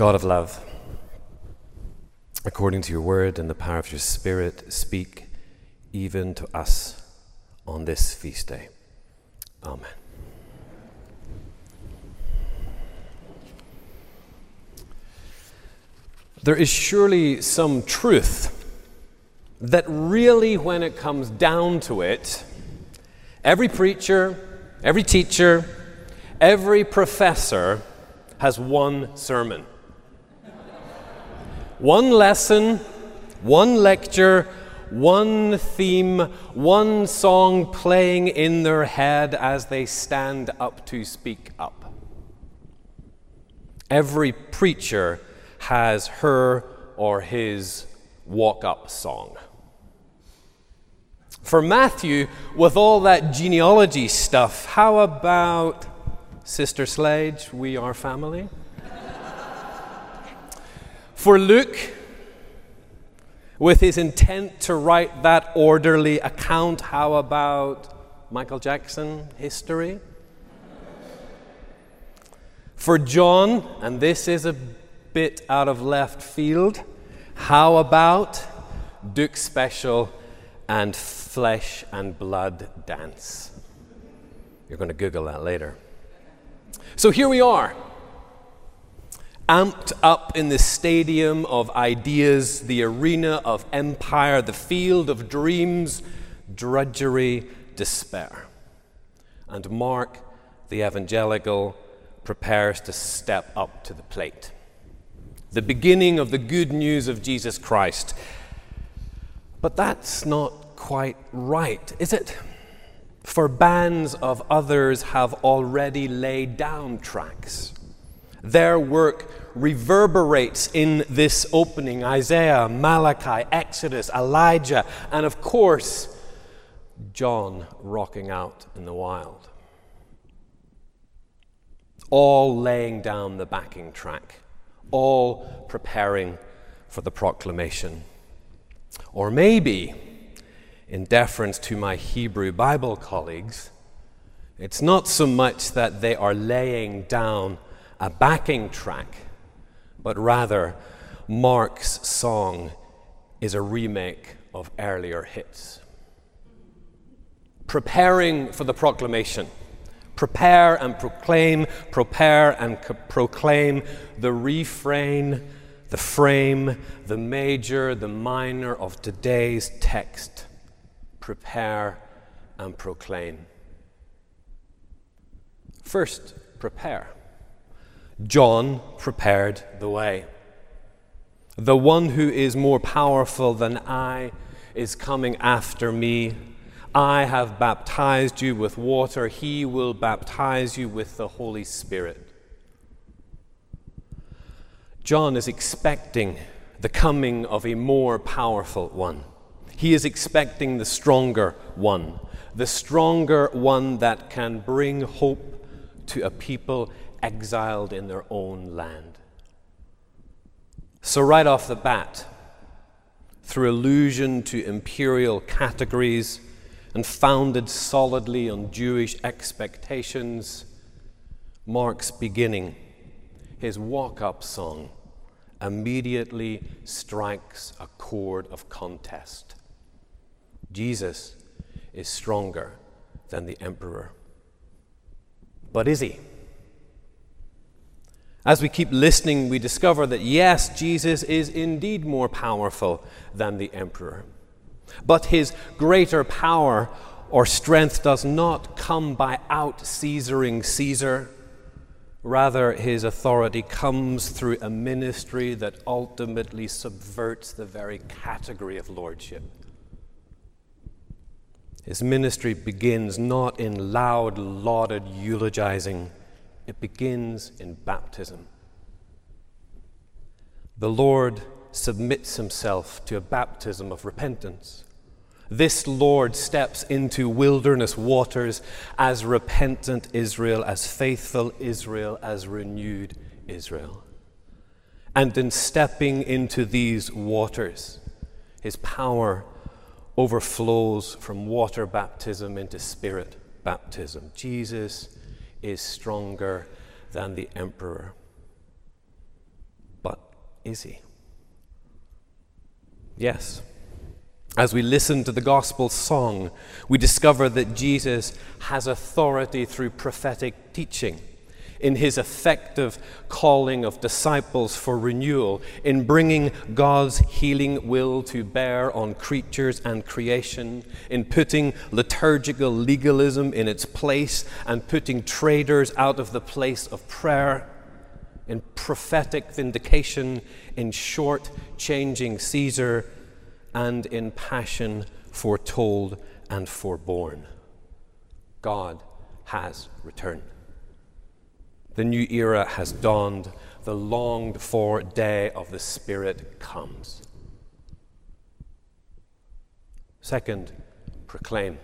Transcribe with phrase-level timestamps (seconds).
[0.00, 0.64] God of love,
[2.46, 5.26] according to your word and the power of your Spirit, speak
[5.92, 7.02] even to us
[7.66, 8.70] on this feast day.
[9.62, 9.84] Amen.
[16.42, 18.72] There is surely some truth
[19.60, 22.42] that really, when it comes down to it,
[23.44, 25.66] every preacher, every teacher,
[26.40, 27.82] every professor
[28.38, 29.66] has one sermon.
[31.80, 32.76] One lesson,
[33.40, 34.46] one lecture,
[34.90, 36.18] one theme,
[36.52, 41.94] one song playing in their head as they stand up to speak up.
[43.88, 45.20] Every preacher
[45.60, 46.64] has her
[46.98, 47.86] or his
[48.26, 49.38] walk up song.
[51.42, 55.86] For Matthew, with all that genealogy stuff, how about
[56.44, 58.50] Sister Sledge, we are family?
[61.20, 61.76] For Luke,
[63.58, 70.00] with his intent to write that orderly account, how about Michael Jackson history?
[72.74, 74.54] For John, and this is a
[75.12, 76.82] bit out of left field,
[77.34, 78.42] how about
[79.12, 80.10] Duke Special
[80.70, 83.50] and Flesh and Blood Dance?
[84.70, 85.76] You're going to Google that later.
[86.96, 87.74] So here we are,
[89.50, 96.02] amped up in the stadium of ideas, the arena of empire, the field of dreams,
[96.54, 98.46] drudgery, despair.
[99.48, 100.18] And Mark,
[100.68, 101.76] the evangelical,
[102.22, 104.52] prepares to step up to the plate
[105.52, 108.14] the beginning of the good news of Jesus Christ.
[109.60, 112.38] But that's not quite right, is it?
[113.24, 117.74] For bands of others have already laid down tracks.
[118.42, 126.16] Their work reverberates in this opening Isaiah, Malachi, Exodus, Elijah, and of course,
[127.12, 129.48] John rocking out in the wild.
[132.10, 134.40] All laying down the backing track
[134.90, 136.38] all preparing
[136.88, 138.02] for the proclamation.
[139.12, 139.94] Or maybe,
[140.88, 143.70] in deference to my Hebrew Bible colleagues,
[144.58, 147.58] it's not so much that they are laying down
[147.98, 149.14] a backing track,
[150.02, 150.76] but rather
[151.28, 152.72] Mark's song
[153.40, 155.80] is a remake of earlier hits.
[157.66, 159.46] Preparing for the proclamation
[160.16, 163.82] Prepare and proclaim, prepare and co- proclaim
[164.18, 165.48] the refrain,
[165.88, 170.44] the frame, the major, the minor of today's text.
[171.20, 171.98] Prepare
[172.58, 173.46] and proclaim.
[175.84, 177.08] First, prepare.
[178.26, 180.24] John prepared the way.
[181.56, 184.32] The one who is more powerful than I
[184.74, 186.34] is coming after me
[186.94, 192.26] I have baptized you with water, he will baptize you with the Holy Spirit.
[195.04, 196.36] John is expecting
[196.80, 199.22] the coming of a more powerful one.
[199.76, 202.18] He is expecting the stronger one,
[202.56, 205.64] the stronger one that can bring hope
[206.06, 206.92] to a people
[207.22, 209.18] exiled in their own land.
[211.02, 212.26] So, right off the bat,
[213.42, 216.40] through allusion to imperial categories,
[216.94, 220.64] and founded solidly on Jewish expectations,
[221.66, 222.74] Mark's beginning,
[223.58, 224.90] his walk up song,
[225.60, 229.54] immediately strikes a chord of contest.
[230.72, 231.36] Jesus
[231.92, 232.78] is stronger
[233.28, 234.12] than the emperor.
[235.72, 236.18] But is he?
[238.44, 243.70] As we keep listening, we discover that yes, Jesus is indeed more powerful than the
[243.74, 244.24] emperor.
[245.04, 246.88] But his greater power
[247.30, 251.30] or strength does not come by out Caesaring Caesar.
[252.22, 259.42] Rather, his authority comes through a ministry that ultimately subverts the very category of lordship.
[261.84, 266.10] His ministry begins not in loud, lauded eulogizing,
[266.66, 268.46] it begins in baptism.
[270.78, 271.42] The Lord
[271.72, 274.84] submits himself to a baptism of repentance.
[275.50, 278.62] This Lord steps into wilderness waters
[278.98, 283.16] as repentant Israel, as faithful Israel, as renewed
[283.48, 284.04] Israel.
[285.14, 287.98] And in stepping into these waters,
[288.62, 289.44] his power
[290.16, 294.30] overflows from water baptism into spirit baptism.
[294.34, 295.08] Jesus
[295.62, 296.66] is stronger
[297.12, 298.14] than the emperor.
[300.02, 300.18] But
[300.64, 301.00] is he?
[303.16, 303.62] Yes.
[304.56, 306.50] As we listen to the gospel song,
[306.88, 311.20] we discover that Jesus has authority through prophetic teaching
[311.80, 312.98] in his effective
[313.28, 320.04] calling of disciples for renewal, in bringing God's healing will to bear on creatures and
[320.04, 326.86] creation, in putting liturgical legalism in its place and putting traders out of the place
[326.86, 327.68] of prayer,
[328.46, 330.42] in prophetic vindication,
[330.76, 333.10] in short changing Caesar,
[333.72, 336.18] and in passion foretold
[336.50, 337.46] and forborne.
[338.60, 339.02] God
[339.44, 340.42] has returned.
[341.94, 343.50] The new era has dawned.
[343.84, 347.22] The longed for day of the Spirit comes.
[350.20, 350.72] Second,
[351.26, 351.78] proclaim.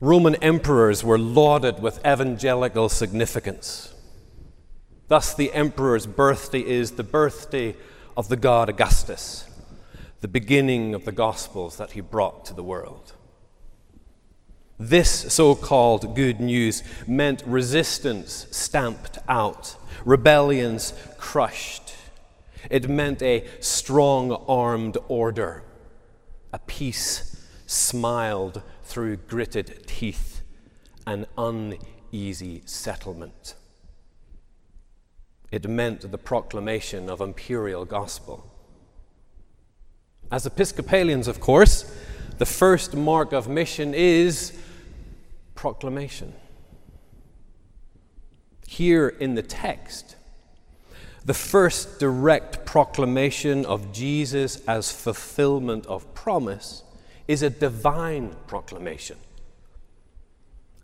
[0.00, 3.92] Roman emperors were lauded with evangelical significance.
[5.08, 7.74] Thus, the emperor's birthday is the birthday
[8.16, 9.48] of the god Augustus,
[10.20, 13.14] the beginning of the gospels that he brought to the world.
[14.78, 21.94] This so called good news meant resistance stamped out, rebellions crushed.
[22.70, 25.64] It meant a strong armed order.
[26.52, 30.42] A peace smiled through gritted teeth,
[31.06, 33.54] an uneasy settlement.
[35.50, 38.54] It meant the proclamation of imperial gospel.
[40.30, 41.90] As Episcopalians, of course,
[42.36, 44.52] the first mark of mission is
[45.58, 46.32] proclamation.
[48.68, 50.14] Here in the text,
[51.24, 56.84] the first direct proclamation of Jesus as fulfillment of promise
[57.26, 59.16] is a divine proclamation.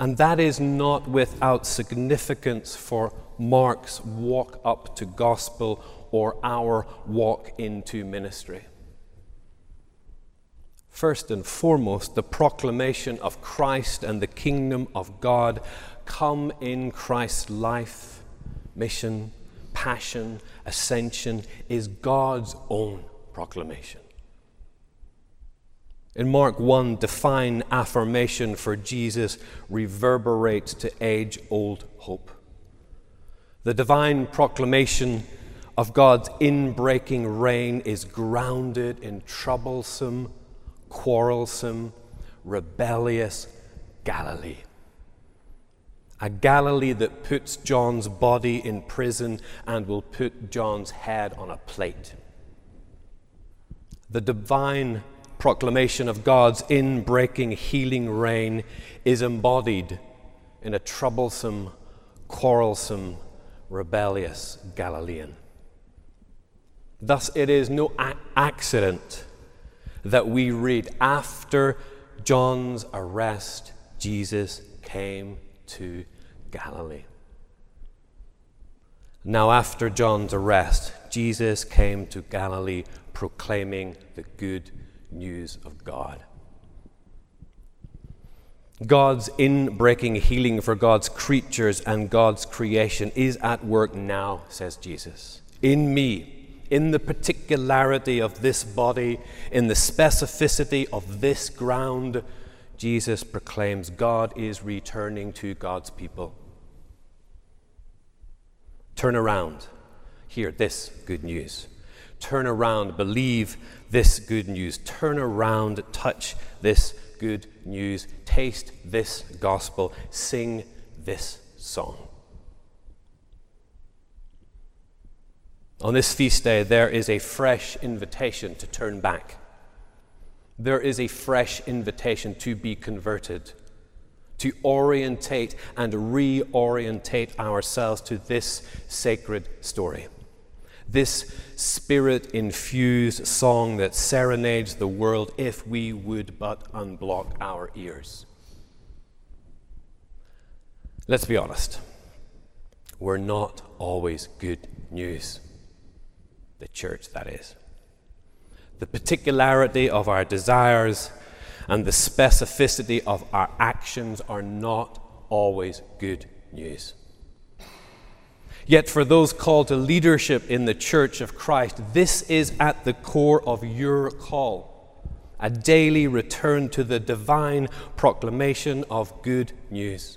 [0.01, 7.53] And that is not without significance for Mark's walk up to gospel or our walk
[7.59, 8.65] into ministry.
[10.95, 15.61] First and foremost, the proclamation of Christ and the kingdom of God
[16.05, 18.23] come in Christ's life,
[18.77, 19.33] mission,
[19.73, 23.03] passion, ascension is God's own
[23.33, 24.03] proclamation.
[26.15, 29.37] In Mark 1, divine affirmation for Jesus
[29.69, 32.31] reverberates to age old hope.
[33.65, 35.25] The divine proclamation
[35.77, 40.31] of God's inbreaking reign is grounded in troublesome
[40.95, 41.93] quarrelsome,
[42.45, 43.49] rebellious
[44.05, 44.59] Galilee.
[46.21, 51.57] A Galilee that puts John's body in prison and will put John's head on a
[51.57, 52.15] plate.
[54.09, 55.03] The divine
[55.39, 58.63] proclamation of God's in-breaking healing reign
[59.05, 59.99] is embodied
[60.63, 61.71] in a troublesome,
[62.29, 63.17] quarrelsome,
[63.69, 65.35] rebellious Galilean.
[67.03, 67.93] Thus, it is no
[68.37, 69.25] accident
[70.05, 71.77] that we read after
[72.23, 76.05] John's arrest, Jesus came to
[76.51, 77.05] Galilee.
[79.25, 82.85] Now, after John's arrest, Jesus came to Galilee
[83.15, 84.71] proclaiming the good
[85.11, 86.23] news of God.
[88.87, 95.41] God's in-breaking healing for God's creatures and God's creation is at work now, says Jesus.
[95.63, 96.44] In me,
[96.75, 99.21] in the particularity of this body,
[99.53, 102.21] in the specificity of this ground,
[102.77, 106.35] Jesus proclaims God is returning to God's people.
[108.97, 109.69] Turn around.
[110.27, 111.69] Hear this good news.
[112.19, 112.97] Turn around.
[112.97, 113.57] Believe
[113.91, 114.79] this good news.
[114.79, 115.81] Turn around.
[115.93, 118.09] Touch this good news.
[118.25, 119.93] Taste this gospel.
[120.11, 120.65] Sing
[120.99, 122.09] this song.
[125.85, 129.37] On this feast day, there is a fresh invitation to turn back.
[130.59, 133.53] There is a fresh invitation to be converted,
[134.39, 140.09] to orientate and reorientate ourselves to this sacred story.
[140.89, 148.25] This spirit infused song that serenades the world if we would but unblock our ears.
[151.07, 151.79] Let's be honest,
[152.99, 155.41] we're not always good news
[156.65, 157.55] the church, that is.
[158.79, 161.11] The particularity of our desires
[161.69, 166.95] and the specificity of our actions are not always good news.
[168.67, 172.95] Yet, for those called to leadership in the church of Christ, this is at the
[172.95, 174.73] core of your call
[175.39, 180.17] a daily return to the divine proclamation of good news.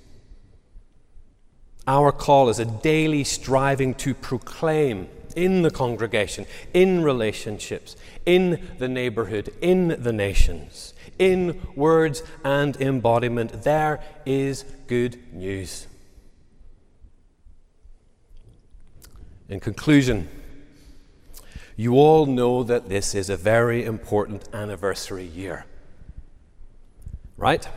[1.85, 8.89] Our call is a daily striving to proclaim in the congregation, in relationships, in the
[8.89, 13.63] neighborhood, in the nations, in words and embodiment.
[13.63, 15.87] There is good news.
[19.47, 20.27] In conclusion,
[21.75, 25.65] you all know that this is a very important anniversary year.
[27.37, 27.69] Right?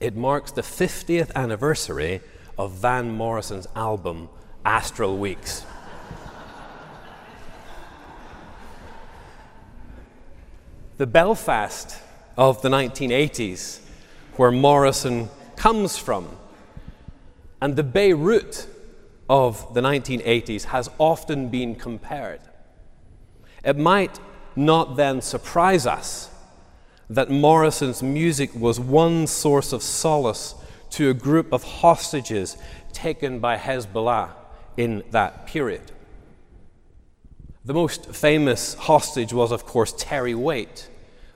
[0.00, 2.20] It marks the 50th anniversary
[2.58, 4.28] of Van Morrison's album,
[4.64, 5.64] Astral Weeks.
[10.98, 11.98] The Belfast
[12.36, 13.80] of the 1980s,
[14.36, 16.36] where Morrison comes from,
[17.60, 18.66] and the Beirut
[19.28, 22.40] of the 1980s has often been compared.
[23.64, 24.18] It might
[24.54, 26.30] not then surprise us
[27.08, 30.54] that Morrison's music was one source of solace
[30.90, 32.56] to a group of hostages
[32.92, 34.30] taken by Hezbollah
[34.76, 35.92] in that period.
[37.64, 40.88] The most famous hostage was, of course, Terry Waite,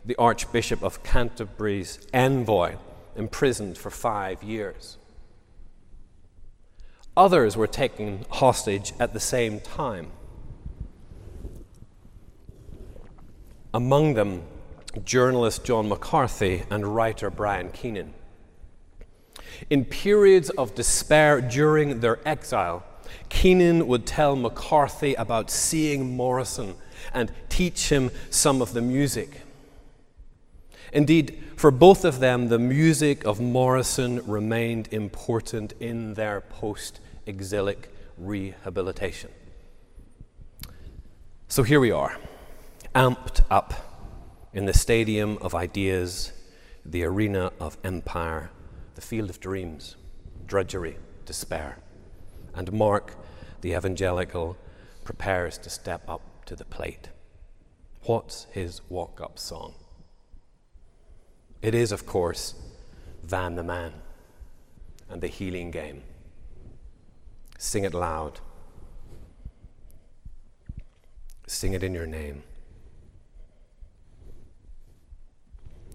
[0.04, 2.76] the Archbishop of Canterbury's envoy,
[3.14, 4.98] imprisoned for five years.
[7.16, 10.10] Others were taken hostage at the same time.
[13.72, 14.42] Among them,
[15.04, 18.14] journalist John McCarthy and writer Brian Keenan.
[19.70, 22.84] In periods of despair during their exile,
[23.28, 26.74] Keenan would tell McCarthy about seeing Morrison
[27.12, 29.42] and teach him some of the music.
[30.92, 37.90] Indeed, for both of them, the music of Morrison remained important in their post exilic
[38.16, 39.30] rehabilitation.
[41.48, 42.18] So here we are,
[42.94, 43.74] amped up
[44.52, 46.32] in the stadium of ideas,
[46.84, 48.50] the arena of empire,
[48.94, 49.96] the field of dreams,
[50.46, 51.78] drudgery, despair.
[52.56, 53.14] And Mark,
[53.60, 54.56] the evangelical,
[55.04, 57.10] prepares to step up to the plate.
[58.04, 59.74] What's his walk up song?
[61.60, 62.54] It is, of course,
[63.22, 63.92] Van the Man
[65.10, 66.02] and the healing game.
[67.58, 68.40] Sing it loud.
[71.46, 72.42] Sing it in your name.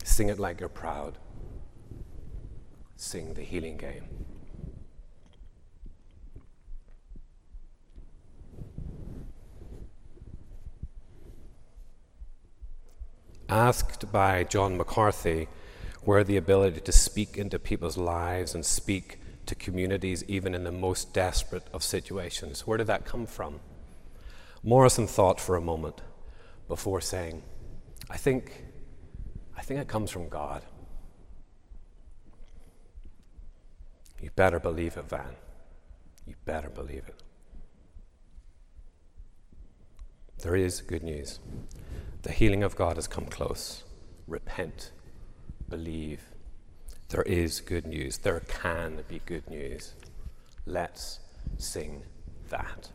[0.03, 1.17] Sing it like you're proud.
[2.95, 4.03] Sing the healing game.
[13.51, 15.49] Asked by John McCarthy
[16.05, 20.71] where the ability to speak into people's lives and speak to communities, even in the
[20.71, 23.59] most desperate of situations, where did that come from?
[24.63, 26.01] Morrison thought for a moment
[26.69, 27.43] before saying,
[28.09, 28.63] I think
[29.57, 30.63] I think it comes from God.
[34.21, 35.35] You better believe it, Van.
[36.25, 37.21] You better believe it.
[40.41, 41.39] There is good news.
[42.23, 43.83] The healing of God has come close.
[44.27, 44.91] Repent,
[45.67, 46.21] believe.
[47.09, 48.19] There is good news.
[48.19, 49.95] There can be good news.
[50.67, 51.19] Let's
[51.57, 52.03] sing
[52.49, 52.89] that.